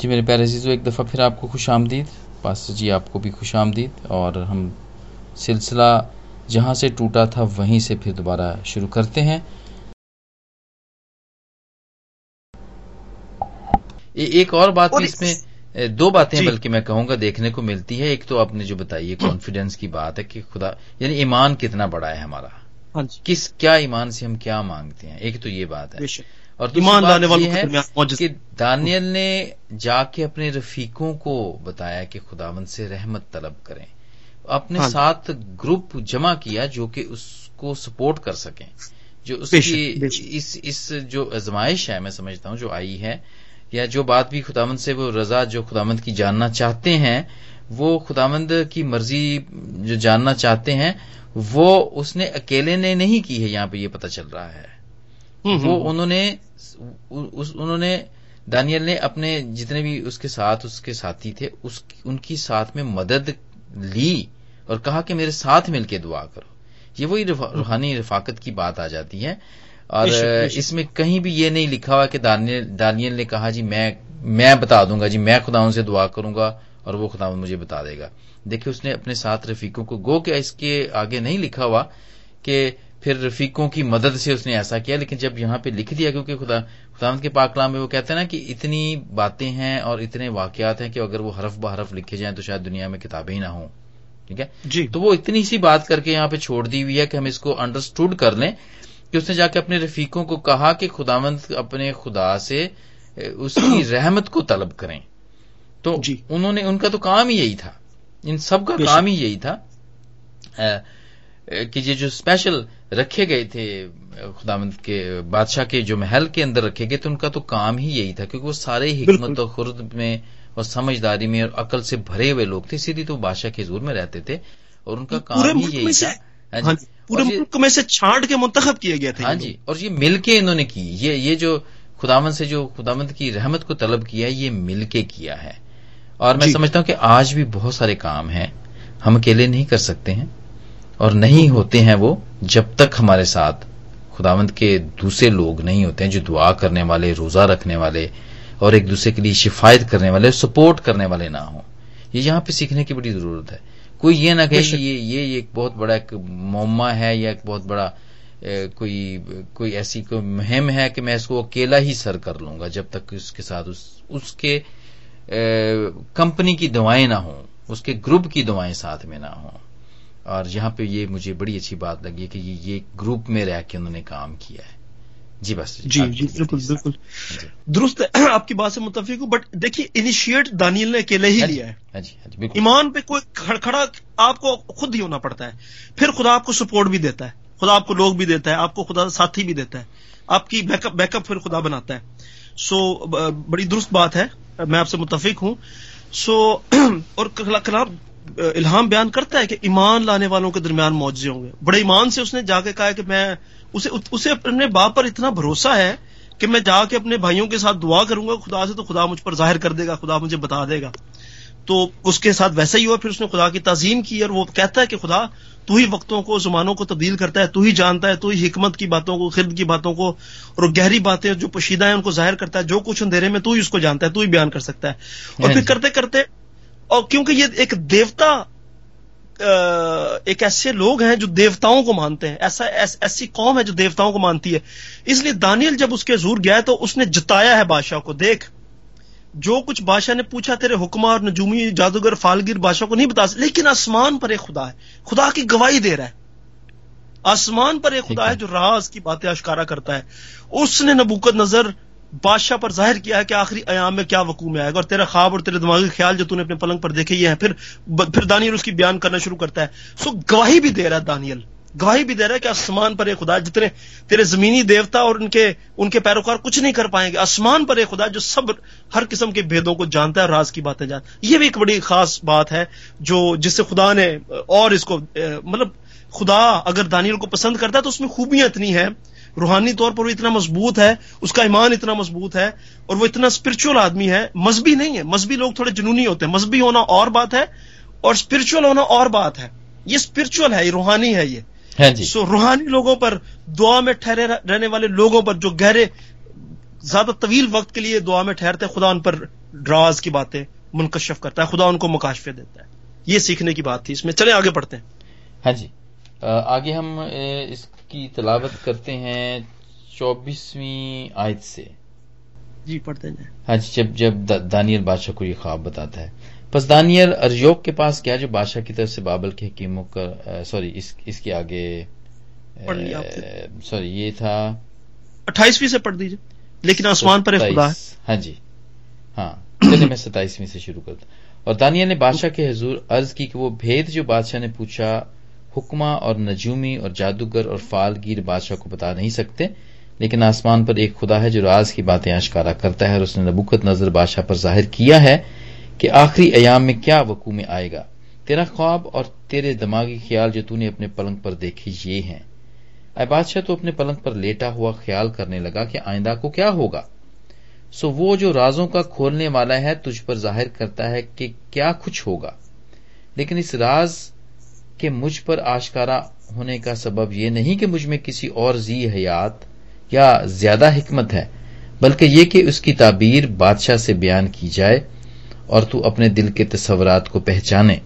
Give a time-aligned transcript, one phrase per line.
[0.00, 2.08] जी मेरे प्यारे अजीज़ों एक दफ़ा फिर आपको खुश आमदीद।
[2.42, 4.60] पास्टर जी आपको भी खुश आमदीद। और हम
[5.36, 5.88] सिलसिला
[6.50, 9.40] जहाँ से टूटा था वहीं से फिर दोबारा शुरू करते हैं।
[14.16, 18.38] एक और बात इसमें दो बातें बल्कि मैं कहूँगा देखने को मिलती है। एक तो
[18.38, 22.20] आपने जो बताई है कॉन्फिडेंस की बात है कि खुदा यानी ईमान कितना बड़ा है
[22.20, 22.52] हमारा।
[22.94, 25.18] हाँ किस क्या ईमान से हम क्या मांगते हैं?
[25.18, 26.06] एक तो ये बात है।
[26.60, 28.28] और ईमान लाने वालों के है कि
[28.58, 33.86] दानियल ने जाके अपने रफीकों को बताया कि खुदावन से रहमत तलब करें।
[34.48, 35.30] अपने हाँ साथ
[35.60, 38.68] ग्रुप जमा किया जो कि उसको सपोर्ट कर सकें।
[39.26, 39.86] जो उसकी
[40.36, 43.22] इस इस जो आजमाइश है मैं समझता हूँ जो आई है
[43.74, 47.28] या जो बात भी खुदामंद से वो रजा जो खुदामंद की जानना चाहते हैं
[47.70, 50.94] वो खुदामंद की मर्ज़ी जो जानना चाहते हैं
[51.36, 54.75] वो उसने अकेले ने नहीं की है यहाँ पे ये पता चल रहा है।
[55.46, 56.38] वो हम्म। उन्होंने
[57.10, 57.92] उस उन्होंने
[58.48, 63.34] दानियल ने अपने जितने भी उसके साथ उसके साथी थे उस उनकी साथ में मदद
[63.94, 64.28] ली
[64.68, 66.54] और कहा कि मेरे साथ मिलकर दुआ करो।
[67.00, 69.40] ये वही रूहानी रफाकत की बात आ जाती है।
[69.90, 70.08] और
[70.58, 73.96] इसमें कहीं भी ये नहीं लिखा हुआ कि दानियल दानियल ने कहा जी मैं
[74.36, 76.48] मैं बता दूँगा जी मैं खुदाउन से दुआ करूँगा
[76.86, 78.10] और वो खुदा मुझे बता देगा।
[78.48, 81.82] देखिए उसने अपने साथ रफीकों को गो के इसके आगे नहीं लिखा हुआ
[82.44, 82.56] कि
[83.06, 86.34] फिर रफीकों की मदद से उसने ऐसा किया लेकिन जब यहाँ पे लिख दिया क्योंकि
[86.36, 90.28] खुदा खुदावंत के पाकलाम में वो कहते हैं ना कि इतनी बातें हैं और इतने
[90.28, 93.38] वाकयात हैं कि अगर वो हरफ बहरफ लिखे जाएँ तो शायद दुनिया में किताबें ही
[93.40, 93.70] ना हो।
[94.28, 94.50] ठीक है?
[94.66, 97.26] जी। तो वो इतनी सी बात करके यहाँ पे छोड़ दी हुई है कि हम
[97.26, 98.52] इसको अंडरस्टूड कर लें
[99.12, 102.64] कि उसने जाके अपने रफीकों को कहा कि खुदावंत अपने खुदा से
[103.38, 105.00] उसकी रहमत को तलब करें।
[105.84, 107.78] तो जी। उन्होंने उनका तो काम ही यही था।
[108.24, 109.62] इन सब का काम ही यही था
[110.60, 113.66] कि ये जो स्पेशल रखे गए थे
[114.32, 117.88] खुदामंद के बादशाह के जो महल के अंदर रखे गए थे उनका तो काम ही
[117.90, 120.22] यही था क्योंकि वो सारे हिकमत और खुर्द में
[120.56, 123.80] और समझदारी में और अकल से भरे हुए लोग थे सीधी तो बादशाह के ज़ोर
[123.80, 124.38] में रहते थे
[124.86, 126.08] और उनका काम ही यही था।
[126.52, 126.74] हाँ, हाँ
[127.08, 130.36] पूरे मुल्क में से छांट के मुंतखब किए गए थे हाँ जी। और ये मिलके
[130.36, 131.58] इन्होंने की ये ये जो
[132.00, 135.56] खुदामंद से जो खुदामंद की रहमत को तलब किया ये मिलके किया है।
[136.20, 138.52] और मैं समझता हूँ कि आज भी बहुत सारे काम हैं
[139.04, 140.28] हम अकेले नहीं कर सकते हैं
[141.00, 142.10] और नहीं होते हैं वो।
[142.42, 143.66] जब तक हमारे साथ
[144.12, 148.10] खुदावंत के दूसरे लोग नहीं होते हैं जो दुआ करने वाले रोजा रखने वाले
[148.62, 151.64] और एक दूसरे के लिए शिफायत करने वाले सपोर्ट करने वाले ना हो
[152.14, 153.60] ये यहाँ पे सीखने की बड़ी ज़रूरत है।
[154.00, 156.12] कोई ये ना कहे कि ये ये एक बहुत बड़ा एक
[156.54, 157.92] मोमा है या एक बहुत बड़ा
[158.44, 159.24] ए, कोई
[159.54, 163.12] कोई ऐसी कोई मुहिम है कि मैं इसको अकेला ही सर कर लूँगा जब तक
[163.12, 164.58] उसके साथ उस उसके
[165.30, 169.60] कंपनी की दवाएँ ना हो उसके ग्रुप की दवाएँ साथ में ना हो।
[170.26, 173.60] और यहाँ पे ये मुझे बड़ी अच्छी बात लगी कि ये ये ग्रुप में रह
[173.62, 174.74] के उन्होंने काम किया है।
[175.42, 176.94] जी बस जी जी बिल्कुल बिल्कुल।
[177.68, 181.76] दुरुस्त आपकी बात से मुतफिक हूँ बट देखिए इनिशिएट दानियल ने अकेले ही लिया है।
[182.56, 183.86] ईमान पे कोई खड़खड़ा
[184.18, 185.58] आपको खुद ही होना पड़ता है।
[185.98, 189.08] फिर खुदा आपको सपोर्ट भी देता है खुदा आपको लोग भी देता है आपको खुदा
[189.08, 189.86] साथी भी देता है
[190.28, 192.02] आपकी बैकअप बैकअप फिर खुदा बनाता है।
[192.58, 193.06] सो
[193.48, 195.56] बड़ी दुरुस्त बात है मैं आपसे मुतफिक हूँ।
[196.12, 196.34] सो
[197.18, 197.96] और कलाम
[198.56, 202.22] इल्हाम बयान करता है कि ईमान लाने वालों के दरमियान मौजे होंगे। बड़े ईमान से
[202.22, 203.36] उसने जाके कहा कि मैं
[203.74, 205.98] उसे उसे अपने बाप पर इतना भरोसा है
[206.40, 209.34] कि मैं जाके अपने भाइयों के साथ दुआ करूँगा खुदा से तो खुदा मुझ पर
[209.34, 210.92] ज़ाहिर कर देगा खुदा मुझे बता देगा।
[211.68, 214.80] तो उसके साथ वैसा ही हुआ फिर उसने खुदा की तजीम की और वो कहता
[214.80, 215.18] है कि खुदा
[215.68, 218.40] तू ही वक्तों को जुमानों को तब्दील करता है तू ही जानता है तू ही
[218.40, 220.10] हिकमत की बातों को खिद की बातों को
[220.58, 223.54] और गहरी बातें जो पोशीदा है उनको ज़ाहिर करता है जो कुछ अंधेरे में तू
[223.54, 224.98] ही उसको जानता है तू ही बयान कर सकता है।
[225.42, 226.24] और फिर करते करते
[226.90, 228.34] और क्योंकि ये एक देवता
[230.26, 233.72] एक ऐसे लोग हैं जो देवताओं को मानते हैं। ऐसा ऐस, ऐसी कौम है जो
[233.74, 234.62] देवताओं को मानती है।
[235.06, 238.48] इसलिए दानियल जब उसके जूर गया तो उसने जताया है बादशाह को देख
[239.38, 243.26] जो कुछ बादशाह ने पूछा तेरे हुक्मा और नजूमी जादूगर फालगिर बादशाह को नहीं बता
[243.26, 244.74] सकते लेकिन आसमान पर एक खुदा है।
[245.06, 246.14] खुदा की गवाही दे रहा है।
[247.26, 250.06] आसमान पर एक खुदा है जो राज की बातें अशकारा करता है।
[250.54, 251.74] उसने नबूकत नज़र
[252.14, 255.04] बादशाह पर ज़ाहिर किया है कि आखिरी अयाम में क्या वकू में आएगा और तेरा
[255.06, 257.52] ख्वाब और तेरे दिमागी ख्याल जो तूने अपने पलंग पर देखे, ये हैं। फिर
[258.06, 259.70] फिर दानियल उसकी बयान करना शुरू करता है।
[260.04, 261.44] सो गवाही भी दे रहा है दानियल।
[261.76, 263.68] गवाही भी दे रहा है कि आसमान पर एक खुदा जितने
[264.10, 265.44] तेरे जमीनी देवता और उनके
[265.78, 268.54] उनके पैरोकार कुछ नहीं कर पाएँगे। आसमान पर एक खुदा जो सब,
[268.94, 271.58] हर किस्म के भेदों को जानता है राज की बातें जानता है। ये भी एक
[271.58, 272.68] बड़ी खास बात है
[273.02, 274.08] जो, जिससे खुदा ने,
[274.50, 275.74] और इसको मतलब
[276.12, 278.88] खुदा अगर दानियल को पसंद करता है तो उसमें खूबियाँ इतनी है
[279.38, 282.48] रूहानी तौर पर वो इतना मज़बूत है उसका ईमान इतना मज़बूत है
[282.90, 286.32] और वो इतना स्पिरिचुअल आदमी है मजहबी नहीं है मजहबी लोग थोड़े जुनूनी होते हैं
[286.32, 287.48] मजहबी होना और बात है
[288.04, 289.50] और स्पिरिचुअल होना और बात है।
[289.86, 291.44] ये स्पिरिचुअल है ये रूहानी है ये।
[291.78, 293.14] है जी। सो रूहानी लोगों पर
[293.50, 295.84] दुआ में ठहरे रहने वाले लोगों पर जो गहरे
[296.84, 299.16] ज़्यादा तवील वक्त के लिए दुआ में ठहरते खुदा उन पर
[299.56, 300.44] ड्राज की बातें
[300.74, 302.68] मुनकशफ करता है खुदा उनको मुकाशफे देता है।
[303.08, 304.84] ये सीखने की बात थी। इसमें चले आगे पढ़ते हैं।
[305.44, 305.70] हाँ जी।
[306.24, 306.98] आगे हम
[307.86, 309.46] इसकी तलावत करते हैं
[309.96, 311.66] चौबीसवीं आयत से।
[312.66, 316.12] जी पढ़ते हैं। हाँ जी जब जब दानियल बादशाह को ये ख्वाब बताता है।
[316.54, 320.42] बस दानियल अर्योग के पास गया जो बादशाह की तरफ़ से बाबल के हकीमों का
[320.42, 321.86] सॉरी इस, इसके आगे
[323.62, 324.36] सॉरी ये था
[325.28, 326.18] अट्ठाईसवीं से पढ़ दीजिए
[326.64, 327.74] लेकिन आसमान पर खुदा है।
[328.06, 328.38] हाँ जी
[329.16, 329.32] हाँ
[329.64, 331.06] चलिए मैं सताइसवीं से शुरू करता
[331.46, 334.88] और दानिया ने बादशाह के हजूर अर्ज़ की कि वो भेद जो बादशाह ने पूछा
[335.56, 339.50] हुक्मा और नजूमी और जादूगर और फालगीर बादशाह को बता नहीं सकते,
[340.00, 343.24] लेकिन आसमान पर एक खुदा है जो राज की बातें आशकारा करता है और उसने
[343.24, 345.16] नबुकत नज़र बादशाह पर ज़ाहिर किया है
[345.80, 347.84] कि आखिरी अयाम में क्या वकू में आएगा।
[348.26, 352.24] तेरा ख्वाब और तेरे दिमागी ख्याल जो तूने अपने पलंग पर देखे, ये हैं।
[352.96, 356.48] अय बादशाह तो अपने पलंग पर लेटा हुआ ख्याल करने लगा कि आइंदा को क्या
[356.50, 356.84] होगा?
[357.72, 361.72] सो वो जो राजों का खोलने वाला है, तुझ पर ज़ाहिर करता है कि क्या
[361.74, 362.36] कुछ होगा।
[363.18, 363.96] लेकिन इस राज
[364.80, 365.96] के मुझ पर आशकारा
[366.36, 369.46] होने का सबब यह नहीं कि मुझमें किसी और जी हयात
[369.94, 371.28] या ज़्यादा हिकमत है,
[371.82, 374.82] बल्कि यह कि उसकी ताबीर बादशाह से बयान की जाए
[375.50, 377.80] और तू अपने दिल के तस्वरात को पहचाने।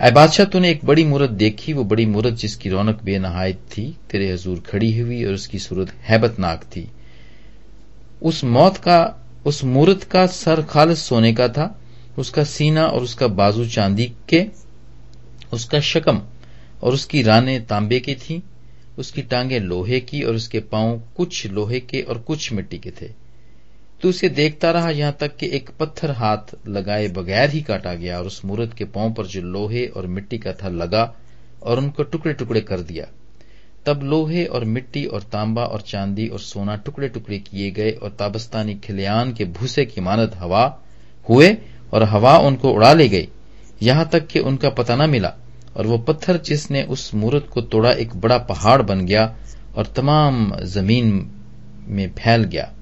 [0.00, 4.30] अय बादशाह, तूने एक बड़ी मूर्त देखी, वो बड़ी मूर्त जिसकी रौनक बेनहायत थी। तेरे
[4.32, 6.88] हजूर खड़ी हुई और उसकी सूरत हैबतनाक थी।
[8.22, 8.98] उस मौत का,
[9.46, 11.74] उस मूर्त का सर खालिस सोने का था।
[12.18, 14.40] उसका सीना और उसका बाजू चांदी के
[15.52, 16.20] उसका शकम
[16.82, 18.42] और उसकी राने तांबे की थी,
[18.98, 23.08] उसकी टांगे लोहे की और उसके पाँव कुछ लोहे के और कुछ मिट्टी के थे।
[24.02, 28.18] तो उसे देखता रहा यहाँ तक कि एक पत्थर हाथ लगाए बगैर ही काटा गया
[28.18, 31.12] और उस मूर्त के पाँव पर जो लोहे और मिट्टी का था लगा
[31.62, 33.06] और उनको टुकड़े टुकड़े कर दिया।
[33.86, 38.10] तब लोहे और मिट्टी और तांबा और चांदी और सोना टुकड़े टुकड़े किए गए और
[38.10, 40.64] ताबस्तानी खिलियान के भूसे की मानद हवा
[41.28, 41.56] हुए
[41.92, 43.28] और हवा उनको उड़ा ले गई।
[43.82, 45.32] यहाँ तक कि उनका पता न मिला
[45.76, 49.36] और वो पत्थर जिसने उस मूर्त को तोड़ा एक बड़ा पहाड़ बन गया
[49.76, 51.30] और तमाम ज़मीन
[51.86, 52.72] में फैल गया।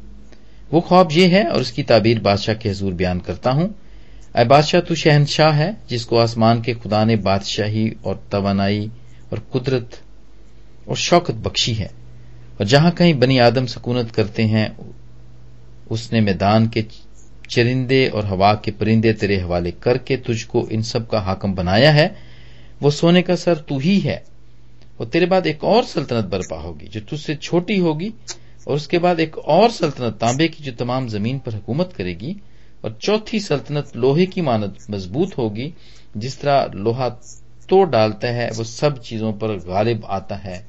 [0.72, 3.74] वो ख्वाब ये है और उसकी ताबीर बादशाह के हजूर बयान करता हूँ।
[4.34, 8.90] अय बादशाह, तू शहनशाह है, जिसको आसमान के खुदा ने बादशाही और तवानाई
[9.32, 10.00] और कुदरत
[10.88, 11.90] और शौकत बख्शी है।
[12.60, 14.76] और जहाँ कहीं बनी आदम सकूनत करते हैं,
[15.90, 16.82] उसने मैदान के
[17.50, 22.16] चरिंदे और हवा के परिंदे तेरे हवाले करके तुझको इन सब का हाकम बनाया है,
[22.82, 24.22] वो सोने का सर तू ही है,
[25.00, 28.12] और तेरे बाद एक और सल्तनत बर्पा होगी जो तुझसे छोटी होगी,
[28.66, 32.36] और उसके बाद एक और सल्तनत तांबे की जो तमाम ज़मीन पर हुकूमत करेगी,
[32.84, 35.72] और चौथी सल्तनत लोहे की मानद मज़बूत होगी,
[36.16, 37.08] जिस तरह लोहा
[37.68, 40.64] तोड़ डालता है, वो सब चीज़ों पर गालिब आता है।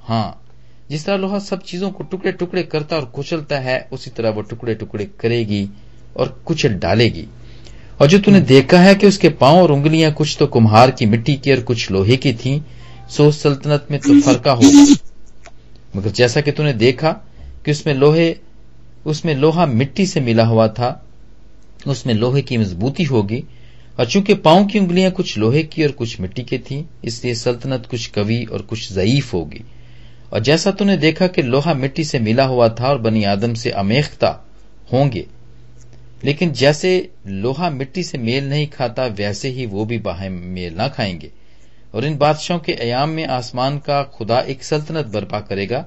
[0.00, 0.42] हाँ,
[0.90, 4.42] जिस तरह लोहा सब चीज़ों को टुकड़े टुकड़े करता और कुचलता है, उसी तरह वो
[4.42, 5.68] टुकड़े टुकड़े करेगी।
[6.16, 7.26] और कुछ डालेगी।
[8.00, 11.34] और जो तूने देखा है कि उसके पाँव और उंगलियाँ कुछ तो कुम्हार की मिट्टी
[11.34, 12.62] की और कुछ लोहे की थी,
[13.10, 14.86] सो सल्तनत में तो फर्का होगा।
[15.96, 17.10] मगर जैसा कि तूने देखा
[17.64, 18.36] कि उसमें लोहे,
[19.06, 21.06] उसमें लोहा मिट्टी से मिला हुआ था,
[21.86, 23.42] उसमें लोहे की मजबूती होगी,
[23.98, 27.86] और चूँकि पाँव की उंगलियाँ कुछ लोहे की और कुछ मिट्टी की थी, इसलिए सल्तनत
[27.90, 29.64] कुछ कवि और कुछ जयीफ होगी।
[30.32, 33.70] और जैसा तूने देखा कि लोहा मिट्टी से मिला हुआ था और बनी आदम से
[33.70, 34.28] अमेखता
[34.92, 35.26] होंगे
[36.24, 40.88] लेकिन जैसे लोहा मिट्टी से मेल नहीं खाता, वैसे ही वो भी बाहें मेल ना
[40.88, 41.30] खाएँगे।
[41.94, 45.86] और इन बादशाहों के अयाम में आसमान का खुदा एक सल्तनत बर्पा करेगा,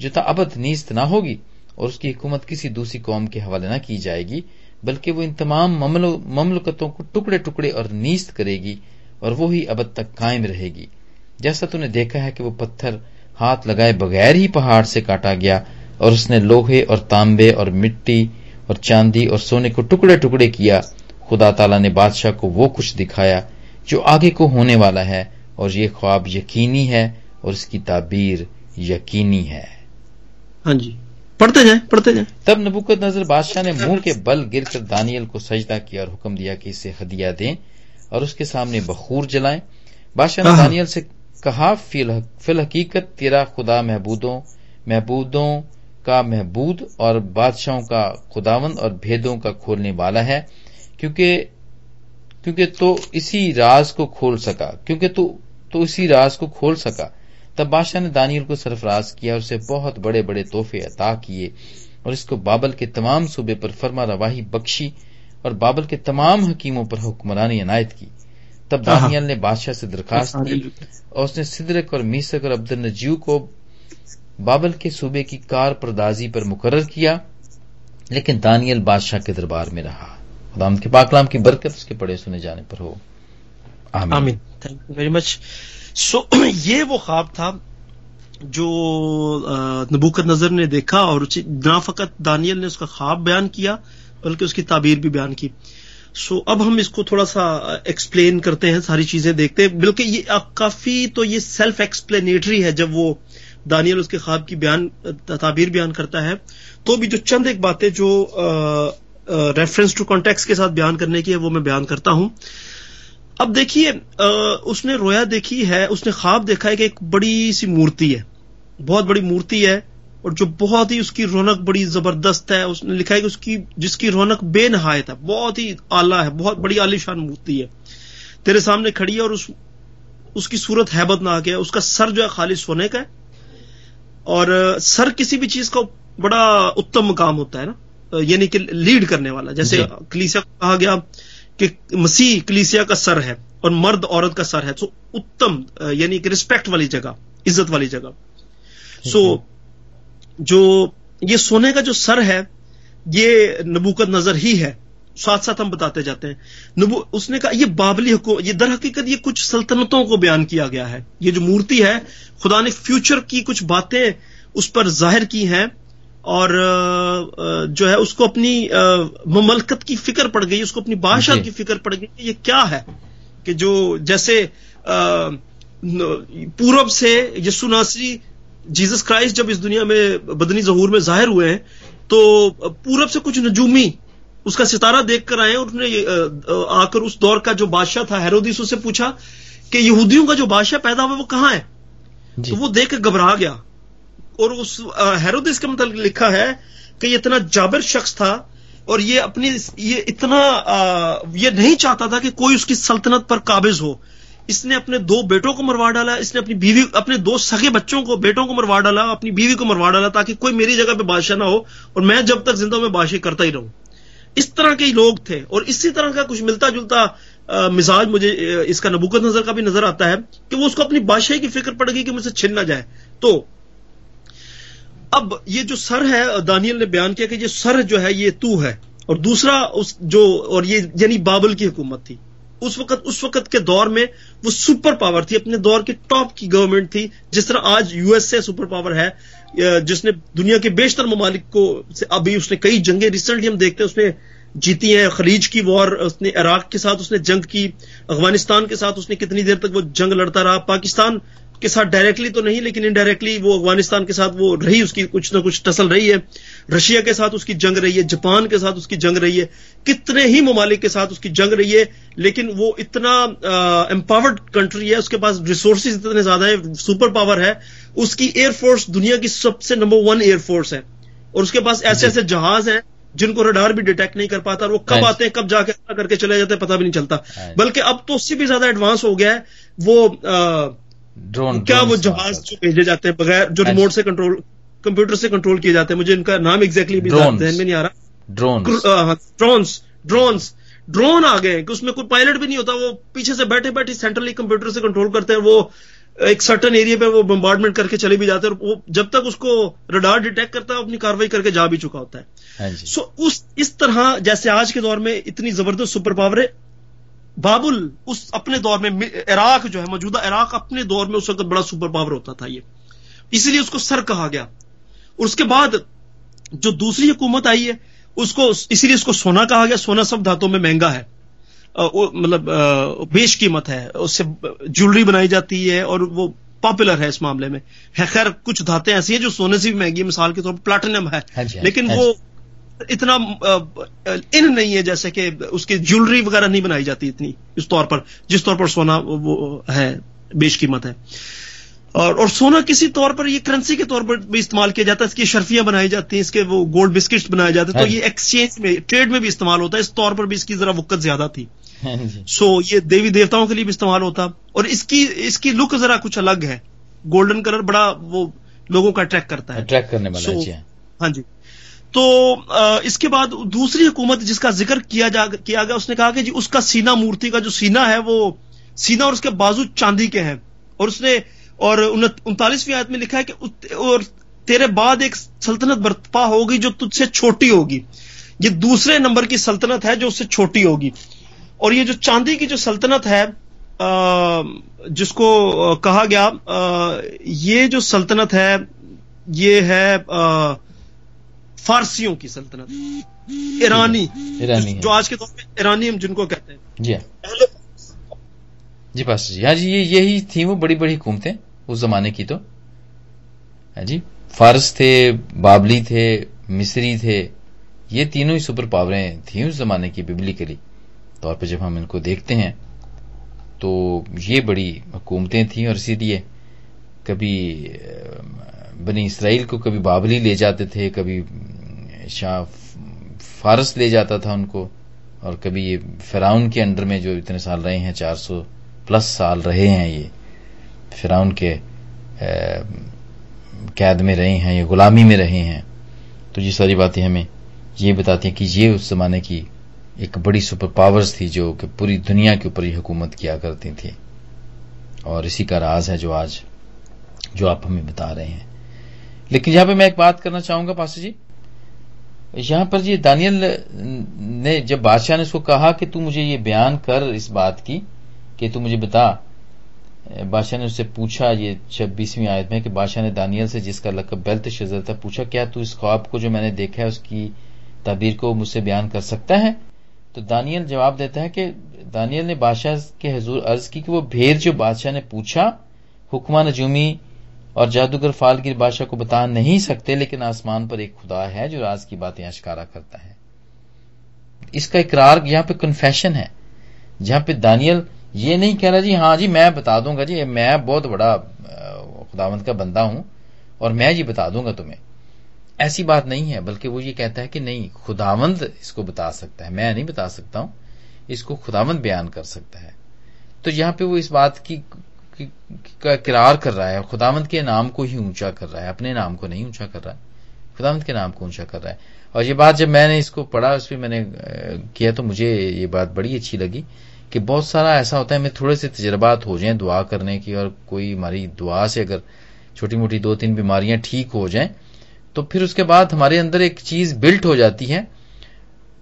[0.00, 1.38] जो अबद नीस्त ना होगी
[1.78, 4.44] और उसकी हुकूमत किसी दूसरी कौम के हवाले न की जाएगी,
[4.84, 5.84] बल्कि वो इन तमाम
[6.34, 8.78] ममलकतों को टुकड़े टुकड़े और नीस्त करेगी
[9.22, 10.88] और वो ही अबद तक कायम रहेगी।
[11.40, 13.00] जैसा तूने देखा है कि वो पत्थर
[13.36, 15.66] हाथ लगाए बगैर ही पहाड़ से काटा गया
[16.00, 18.30] और उसने लोहे और तांबे और मिट्टी
[18.70, 20.80] और चांदी और सोने को टुकड़े टुकड़े किया।
[21.22, 23.42] खुदा ताला ने बादशाह को वो कुछ दिखाया
[23.88, 25.22] जो आगे को होने वाला है
[25.58, 27.04] और ये ख्वाब यकीनी है
[27.44, 28.46] और इसकी ताबीर
[28.80, 29.66] यकीनी है।
[30.64, 30.96] हाँ जी।
[31.40, 35.26] पढ़ते जाए पढ़ते जाए। तब नबुकत नज़र बादशाह ने मुँह के बल गिर कर दानियल
[35.26, 37.56] को सजदा किया और हुक्म दिया कि इसे हदिया दें
[38.12, 39.60] और उसके सामने बखूर जलाएँ।
[40.16, 41.00] बादशाह ने हाँ। दानियल से
[41.44, 44.40] कहा फिल हकीकत तेरा खुदा महबूदों
[44.88, 45.48] महबूदों
[46.06, 50.46] का महबूद और बादशाहों का खुदावंद और भेदों का खोलने वाला है
[51.00, 51.36] क्योंकि
[52.44, 55.24] क्योंकि तो इसी राज को खोल सका क्योंकि तो
[55.72, 57.12] तो इसी राज को खोल सका।
[57.58, 61.52] तब बादशाह ने दानियल को सरफराज किया और उसे बहुत बड़े बड़े तोहफे अता किए
[62.06, 64.92] और इसको बाबल के तमाम सूबे पर फरमा रवाही बख्शी
[65.44, 68.06] और बाबल के तमाम हकीमों पर हुक्मरानी अनायत की।
[68.70, 70.72] तब हाँ। दानियल ने बादशाह से दरखास्त की
[71.12, 73.38] और उसने सिदरक और मीसक और अब्दुल नजीव को
[74.40, 77.20] बाबल के सूबे की कार परदाजी पर मुकर किया,
[78.12, 80.08] लेकिन दानियल बादशाह के दरबार में रहा।
[80.54, 82.96] खुदा के पाकलाम की बरकत उसके पड़े सुने जाने पर हो।
[83.94, 85.38] आमीन। Thank you very much
[85.96, 87.50] so ये वो ख्वाब था
[88.44, 88.66] जो
[89.92, 93.78] नबूकत नज़र ने देखा और ना फकत दानियल ने उसका ख्वाब बयान किया,
[94.24, 95.50] बल्कि उसकी ताबीर भी बयान की।
[96.16, 100.24] सो अब हम इसको थोड़ा सा एक्सप्लेन करते हैं, सारी चीज़ें देखते हैं। बल्कि ये
[100.56, 103.18] काफ़ी तो ये सेल्फ एक्सप्लेनेटरी है जब वो
[103.66, 106.34] दानियल उसके ख्वाब की बयान, ताबीर बयान करता है।
[106.86, 108.08] तो भी जो चंद एक बातें जो
[109.28, 112.30] रेफरेंस टू कॉन्टेक्स के साथ बयान करने की है, वो मैं बयान करता हूँ।
[113.40, 113.92] अब देखिए
[114.66, 118.24] उसने रोया देखी है, उसने ख्वाब देखा है कि एक बड़ी सी मूर्ति है।
[118.80, 119.82] बहुत बड़ी मूर्ति है,
[120.24, 124.10] और जो बहुत ही उसकी रौनक बड़ी ज़बरदस्त है। उसने लिखा है कि उसकी, जिसकी
[124.10, 127.68] रौनक बेनहायत है, बहुत ही आला है, बहुत बड़ी आलिशान मूर्ति है।
[128.44, 129.46] तेरे सामने खड़ी है और उस,
[130.36, 133.23] उसकी सूरत हैबत ना है, उसका सर जो है खाली सोने का है।
[134.26, 135.80] और सर किसी भी चीज़ का
[136.20, 140.76] बड़ा उत्तम काम होता है ना यानी कि लीड करने वाला। जैसे कलीसिया को कहा
[140.76, 140.96] गया
[141.58, 146.18] कि मसीह कलीसिया का सर है और मर्द औरत का सर है तो उत्तम यानी
[146.18, 147.16] कि रिस्पेक्ट वाली जगह
[147.46, 148.12] इज़्ज़त वाली जगह।
[149.04, 149.44] सो
[150.42, 150.60] जो
[151.22, 152.38] ये सोने का जो सर है
[153.06, 154.76] ये नबूकत नज़र ही है।
[155.16, 156.40] साथ साथ हम बताते जाते हैं।
[156.78, 160.66] नबू उसने कहा ये बाबली हुकूम ये दर हकीकत ये कुछ सल्तनतों को बयान किया
[160.68, 161.98] गया है। ये जो मूर्ति है
[162.42, 164.14] खुदा ने फ्यूचर की कुछ बातें
[164.54, 165.70] उस पर ज़ाहिर की हैं
[166.26, 166.52] और
[167.70, 168.52] जो है उसको अपनी
[169.30, 172.84] ममलकत की फ़िक्र पड़ गई उसको अपनी बादशाह की फ़िक्र पड़ गई ये क्या है?
[173.46, 174.36] कि जो जैसे
[176.58, 178.18] पूरब से यसु नासरी
[178.70, 181.58] जीसस क्राइस्ट जब इस दुनिया में बदनी जहूर में ज़ाहिर हुए हैं
[182.10, 183.86] तो पूरब से कुछ नजूमी
[184.46, 185.86] उसका सितारा देखकर आए और उसने
[186.76, 189.08] आकर उस दौर का जो बादशाह था हेरोदिस उससे पूछा
[189.72, 191.66] कि यहूदियों का जो बादशाह पैदा हुआ वो कहाँ है?
[192.38, 193.52] तो वो देख घबरा गया।
[194.40, 194.78] और उस
[195.22, 196.52] हेरोदिस के मतलब लिखा है
[197.00, 198.32] कि ये इतना जाबिर शख्स था
[198.88, 199.48] और ये अपनी
[199.80, 204.00] ये इतना आ, ये नहीं चाहता था कि कोई उसकी सल्तनत पर काबिज हो।
[204.50, 208.16] इसने अपने दो बेटों को मरवा डाला इसने अपनी बीवी अपने दो सगे बच्चों को
[208.18, 211.36] बेटों को मरवा डाला अपनी बीवी को मरवा डाला ताकि कोई मेरी जगह पे बादशाह
[211.38, 211.64] ना हो
[211.96, 213.72] और मैं जब तक ज़िंदा में बादशाह करता ही रहूँ।
[214.36, 217.04] इस तरह के ही लोग थे। और इसी तरह का कुछ मिलता जुलता
[217.70, 218.28] मिजाज मुझे
[218.68, 221.72] इसका नबूकत नज़र का भी नज़र आता है कि वो उसको अपनी बादशाही की फ़िक्र
[221.74, 222.84] पड़ गई कि मुझसे छिन ना जाए।
[223.22, 223.32] तो
[225.14, 228.30] अब ये जो सर है, दानियल ने बयान किया कि ये सर जो है, ये
[228.30, 232.18] तू है। और दूसरा उस, जो, और ये, यानी बाबल की हुकूमत थी।
[232.64, 234.04] उस वक्त उस वक्त के दौर में
[234.44, 238.40] वो सुपर पावर थी, अपने दौर की टॉप की गवर्नमेंट थी, जिस तरह आज यूएसए
[238.42, 241.64] सुपर पावर है जिसने दुनिया के बेशतर ममालिक को
[242.12, 244.14] अभी उसने कई जंगे रिसेंटली हम देखते हैं, उसने
[244.56, 247.64] जीती है खलीज की वॉर, उसने इराक के साथ उसने जंग की,
[248.10, 251.20] अफ़गानिस्तान के साथ उसने कितनी देर तक वो जंग लड़ता रहा, पाकिस्तान
[251.62, 255.32] के साथ डायरेक्टली तो नहीं लेकिन इनडायरेक्टली वो अफ़गानिस्तान के साथ वो रही उसकी कुछ
[255.34, 256.22] ना कुछ टसल रही है।
[256.70, 259.48] रशिया के साथ उसकी जंग रही है जापान के साथ उसकी जंग रही है।
[259.86, 263.12] कितने ही ममालिक के साथ उसकी जंग रही है लेकिन वो इतना
[263.92, 267.58] एम्पावर्ड कंट्री है उसके पास रिसोर्सेज इतने ज़्यादा है सुपर पावर है
[267.98, 270.82] उसकी एयरफोर्स दुनिया की सबसे नंबर वन एयरफोर्स है।
[271.34, 272.82] और उसके पास ऐसे ऐसे जहाज़ हैं
[273.14, 276.16] जिनको रडार भी डिटेक्ट नहीं कर पाता और वो कब आते हैं कब जाके करके
[276.16, 279.14] चले जाते हैं पता भी नहीं चलता। बल्कि अब तो उससे भी ज़्यादा एडवांस हो
[279.16, 279.44] गया है
[279.78, 279.96] वो
[281.16, 284.42] ड्रोन क्या वो जहाज़ जो भेजे जाते हैं बगैर जो रिमोट से कंट्रोल
[284.84, 287.82] कंप्यूटर से कंट्रोल किए जाते हैं। मुझे इनका नाम एग्जैक्टली भी ध्यान में नहीं आ
[287.82, 287.90] रहा।
[288.30, 290.52] ड्रोन ड्रोन्स ड्रोन्स
[290.90, 293.94] ड्रोन आ गए कि उसमें कोई पायलट भी नहीं होता। वो पीछे से बैठे बैठे
[293.94, 295.70] सेंट्रली कंप्यूटर से कंट्रोल करते हैं। वो
[296.18, 299.24] एक सर्टन एरिया पे वो बम्बार्डमेंट करके चले भी जाते हैं। और वो जब तक
[299.26, 299.54] उसको
[299.90, 303.26] रडार डिटेक्ट करता है अपनी कार्रवाई करके जा भी चुका होता है। सो हाँ so,
[303.26, 306.52] उस इस तरह जैसे आज के दौर में इतनी ज़बरदस्त सुपर पावर है
[307.36, 311.42] बाबुल उस अपने दौर में इराक जो है मौजूदा इराक अपने दौर में उस वक्त
[311.42, 312.62] बड़ा सुपर पावर होता था ये।
[313.32, 315.80] इसीलिए उसको सर कहा गया। और उसके बाद
[316.54, 317.78] जो दूसरी हुकूमत आई है
[318.16, 321.06] उसको इसीलिए उसको सोना कहा गया। सोना सब धातों में महँगा है।
[321.76, 322.46] मतलब
[323.12, 326.28] बेश कीमत है। उससे ज्वेलरी बनाई जाती है और वो
[326.62, 327.60] पॉपुलर है इस मामले में।
[327.98, 330.52] है खैर कुछ धातें ऐसी हैं जो सोने से भी महँगी है। मिसाल के तौर
[330.52, 332.12] पर प्लाटिनम है। हाँ हाँ लेकिन हाँ वो
[332.90, 333.14] इतना
[334.34, 338.04] इन नहीं है जैसे कि उसकी ज्वेलरी वगैरह नहीं बनाई जाती इतनी इस तौर पर
[338.30, 339.88] जिस तौर पर सोना वो है
[340.36, 340.94] बेश कीमत है।
[341.94, 345.04] और और सोना किसी तौर पर ये करेंसी के तौर पर भी इस्तेमाल किया जाता
[345.04, 348.00] है इसकी शर्फियाँ बनाई जाती हैं इसके वो गोल्ड बिस्किट्स बनाए जाते हैं तो ये
[348.06, 350.94] एक्सचेंज में ट्रेड में भी इस्तेमाल होता है इस तौर पर भी इसकी जरा वक्त
[351.00, 351.48] ज़्यादा थी।
[352.28, 356.18] सो ये देवी देवताओं के लिए भी इस्तेमाल होता और इसकी इसकी लुक जरा कुछ
[356.18, 356.60] अलग है।
[357.06, 358.32] गोल्डन कलर बड़ा वो
[358.68, 360.52] लोगों का अट्रैक्ट करता है। अट्रैक्ट करने वाला so,
[361.00, 361.22] हाँ जी।
[361.94, 366.30] तो इसके बाद दूसरी हुकूमत जिसका ज़िक्र किया जा, किया गया, उसने कहा कि जी,
[366.32, 368.38] उसका सीना मूर्ति का जो सीना है, वो
[368.76, 370.40] सीना और उसके बाजू चांदी के हैं।
[370.80, 371.22] और उसने,
[371.58, 374.02] और उनतालीसवीं आयत में लिखा है कि और
[374.48, 377.82] तेरे बाद एक सल्तनत बर्पा होगी जो तुझसे छोटी होगी।
[378.42, 380.92] ये दूसरे नंबर की सल्तनत है जो उससे छोटी होगी।
[381.60, 383.24] और ये जो चांदी की जो सल्तनत है
[384.90, 386.26] जिसको कहा गया
[387.26, 388.66] ये जो सल्तनत है,
[389.30, 389.96] ये है
[391.64, 392.66] फारसियों की सल्तनत।
[393.62, 394.08] ईरानी।
[394.42, 396.96] ईरानी जो आज के दौर में ईरानी हम जिनको कहते हैं। जी।
[398.94, 401.34] जी पास जी हाँ जी ये यही थी वो बड़ी बड़ी हुकूमतें
[401.68, 402.34] उस जमाने की तो।
[403.76, 404.02] हाँ जी
[404.32, 406.04] फारस थे बाबली थे
[406.50, 407.18] मिस्री थे
[407.92, 410.58] ये तीनों ही सुपर पावरें थी उस जमाने की बिबलिकली।
[411.22, 412.52] तौर पर जब हम इनको देखते हैं
[413.60, 413.72] तो
[414.20, 416.22] ये बड़ी हुकूमतें थी और इसीलिए
[417.06, 417.34] कभी
[418.76, 421.22] बनी इसराइल को कभी बाबली ले जाते थे, कभी
[422.10, 422.44] शाह
[423.42, 424.68] फारस ले जाता था उनको,
[425.22, 428.40] और कभी ये फिराउन के अंडर में जो इतने साल रहे हैं 400
[428.86, 430.10] प्लस साल रहे हैं ये,
[430.92, 431.58] फिराउन के
[433.76, 435.64] कैद में रहे हैं, या गुलामी में रहे हैं।
[436.34, 437.26] तो ये सारी बातें हमें
[437.80, 439.46] ये बताती हैं कि ये उस जमाने की
[440.00, 443.70] एक बड़ी सुपर पावर्स थी जो कि पूरी दुनिया के ऊपर ही हुकूमत किया करती
[443.72, 443.96] थी।
[445.06, 446.42] और इसी का राज है जो आज,
[447.36, 448.53] जो आप हमें बता रहे हैं।
[449.32, 451.14] लेकिन यहाँ पे मैं एक बात करना चाहूँगा पास जी।
[452.36, 453.34] यहाँ पर ये दानियल
[454.44, 457.82] ने जब बादशाह ने उसको कहा कि तू मुझे ये बयान कर इस बात की
[458.38, 459.06] कि तू मुझे बता,
[460.24, 464.22] बादशाह ने उससे पूछा, ये छब्बीसवीं आयत में कि बादशाह ने दानियल से जिसका लकब
[464.22, 467.30] बेल्त शजर था पूछा, क्या तू इस ख्वाब को जो मैंने देखा है उसकी
[467.86, 469.56] तबीर को मुझसे बयान कर सकता है?
[470.14, 471.46] तो दानियल जवाब देता है कि
[471.92, 475.52] दानियल ने बादशाह के हजूर अर्ज़ की कि वो भेद जो बादशाह ने पूछा,
[476.12, 477.00] हुक्मा नजूमी
[477.56, 481.60] और जादूगर फालगिर बादशाह को बता नहीं सकते, लेकिन आसमान पर एक खुदा है जो
[481.60, 483.16] राज की बातें अशकारा करता है।
[484.54, 486.30] इसका इकरार यहाँ पे कन्फेशन है।
[487.02, 490.64] जहाँ पे दानियल ये नहीं कह रहा, जी हाँ जी, मैं बता दूँगा जी, मैं
[490.66, 493.04] बहुत बड़ा खुदावंत का बंदा हूँ,
[493.60, 494.78] और मैं जी बता दूँगा तुम्हें।
[495.60, 499.44] ऐसी बात नहीं है, बल्कि वो ये कहता है कि नहीं खुदावंद इसको बता सकता
[499.44, 500.52] है। मैं नहीं बता सकता हूँ,
[501.10, 502.74] इसको खुदावंद बयान कर सकता है।
[503.44, 504.56] तो यहाँ पे वो इस बात की
[505.18, 508.92] का किरार कर रहा है खुदावंत के नाम को ही ऊँचा कर रहा है, अपने
[508.94, 509.98] नाम को नहीं ऊँचा कर रहा है।
[510.56, 511.78] खुदावंत के नाम को ऊँचा कर रहा है।
[512.14, 514.04] और ये बात जब मैंने इसको पढ़ा, उस पर मैंने
[514.76, 516.64] किया तो मुझे ये बात बड़ी अच्छी लगी
[517.12, 520.34] कि बहुत सारा ऐसा होता है, हमें थोड़े से तजर्बात हो जाएँ दुआ करने की,
[520.34, 522.02] और कोई हमारी दुआ से अगर
[522.56, 524.54] छोटी मोटी दो तीन बीमारियाँ ठीक हो जाएँ
[525.16, 527.86] तो फिर उसके बाद हमारे अंदर एक चीज़ बिल्ट हो जाती है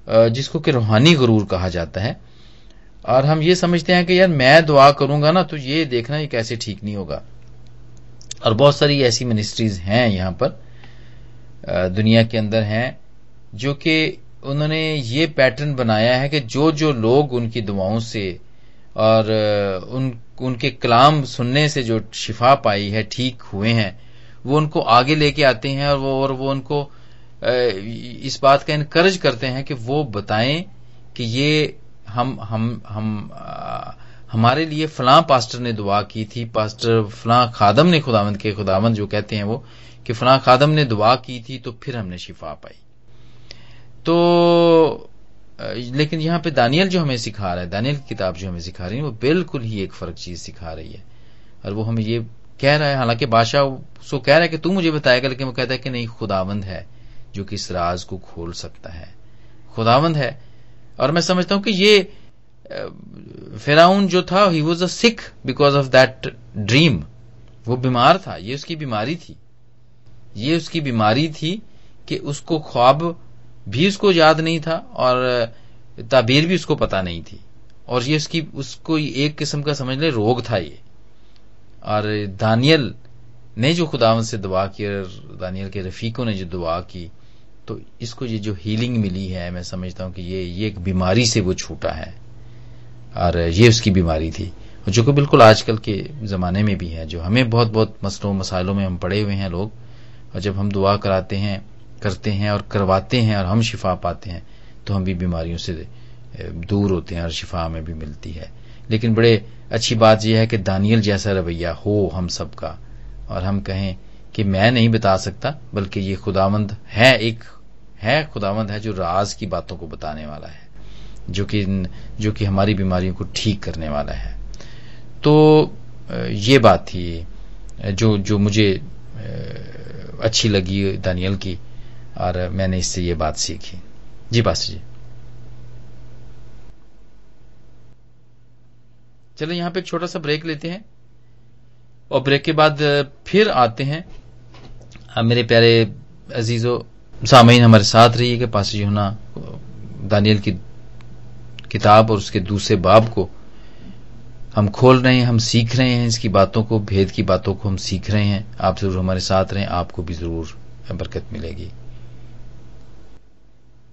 [0.07, 2.17] जिसको कि रूहानी गुरूर कहा जाता है।
[3.05, 6.27] और हम ये समझते हैं कि यार मैं दुआ करूँगा ना तो ये देखना ये
[6.27, 7.23] कैसे ठीक नहीं होगा।
[8.45, 10.61] और बहुत सारी ऐसी मिनिस्ट्रीज हैं यहाँ पर
[11.91, 12.99] दुनिया के अंदर हैं,
[13.55, 18.25] जो कि उन्होंने ये पैटर्न बनाया है कि जो जो लोग उनकी दुआओं से
[18.97, 19.31] और
[19.91, 23.99] उन, उनके कलाम सुनने से जो शिफा पाई है, ठीक हुए हैं,
[24.45, 26.91] वो उनको आगे लेके आते हैं और वो और वो उनको
[27.43, 30.65] इस बात का इनकरेज करते हैं कि वो बताएँ
[31.17, 31.79] कि ये
[32.13, 33.93] हम हम हम आ,
[34.33, 38.97] हमारे लिए फलां पास्टर ने दुआ की थी पास्टर फलां खादम ने खुदावंद के खुदावंद
[38.97, 39.65] जो कहते हैं वो
[40.07, 42.79] कि फलां खादम ने दुआ की थी तो फिर हमने शिफा पाई।
[44.07, 45.09] तो
[45.95, 48.87] लेकिन यहाँ पे दानियल जो हमें सिखा रहा है दानियल की किताब जो हमें सिखा
[48.87, 51.03] रही है वो बिल्कुल ही एक फ़र्क चीज़ सिखा रही है।
[51.65, 52.19] और वो हमें ये
[52.61, 55.53] कह रहा है हालाँकि बादशाह उसको कह रहा है कि तू मुझे बताएगा लेकिन वो
[55.53, 56.87] कहता है कि नहीं खुदावंद है
[57.35, 59.09] जो कि इस राज को खोल सकता है।
[59.75, 60.31] खुदावंद है
[61.01, 62.13] और मैं समझता हूँ कि ये
[63.59, 67.03] फिराउन जो था he was a sick because of that dream
[67.67, 69.37] वो बीमार था, ये उसकी बीमारी थी।
[70.37, 71.61] ये उसकी बीमारी थी
[72.09, 73.03] कि उसको ख्वाब
[73.69, 75.53] भी उसको याद नहीं था और
[76.11, 77.41] ताबीर भी उसको पता नहीं थी।
[77.89, 80.79] और ये उसकी, उसको एक किस्म का समझ ले, रोग था ये।
[81.85, 82.05] और
[82.41, 82.95] दानियल
[83.59, 87.11] ने जो खुदावन से दुआ की और दानियल के रफीकों ने जो दुआ की
[87.69, 91.27] तो इसको ये जो हीलिंग मिली है, मैं समझता हूँ कि ये ये एक बीमारी
[91.27, 92.15] से वो छूटा है।
[93.17, 94.53] और ये उसकी बीमारी थी,
[94.87, 98.75] जो कि बिल्कुल आजकल के जमाने में भी है, जो हमें बहुत बहुत मसलों, मसाइलों
[98.75, 99.73] में हम पड़े हुए हैं लोग,
[100.35, 101.65] और जब हम दुआ कराते हैं,
[102.03, 104.43] करते हैं और करवाते हैं और हम शिफा पाते हैं
[104.87, 105.73] तो हम भी बीमारियों से
[106.41, 108.51] दूर होते हैं और शिफा हमें भी मिलती है।
[108.91, 112.79] लेकिन बड़े अच्छी बात यह है कि दानियल जैसा रवैया हो हम सबका,
[113.31, 113.97] और हम कहें
[114.35, 117.45] कि मैं नहीं बता सकता, बल्कि ये खुदावंद है एक,
[118.01, 120.69] है खुदावंद है जो राज की बातों को बताने वाला है,
[121.31, 121.65] जो कि
[122.21, 124.37] जो कि हमारी बीमारियों को ठीक करने वाला है।
[125.25, 125.33] तो
[126.11, 127.27] ये बात थी,
[127.85, 128.71] जो जो मुझे
[130.23, 131.59] अच्छी लगी दानियल की,
[132.19, 133.79] और मैंने इससे ये बात सीखी।
[134.33, 134.81] जी बास जी।
[139.39, 140.85] चलो यहाँ पे एक छोटा सा ब्रेक लेते हैं,
[142.11, 142.79] और ब्रेक के बाद
[143.27, 144.05] फिर आते हैं
[145.19, 145.93] मेरे प्यारे
[146.35, 146.87] अजीज़ो,
[147.23, 149.09] सामीन हमारे साथ रही है कि पास यूना
[150.05, 150.53] दानियल की
[151.71, 153.29] किताब और उसके दूसरे बाब को
[154.57, 157.69] हम खोल रहे हैं, हम सीख रहे हैं, इसकी बातों को, भेद की बातों को
[157.69, 160.59] हम सीख रहे हैं। आप ज़रूर हमारे साथ रहें, आपको भी ज़रूर
[160.93, 161.71] बरकत मिलेगी।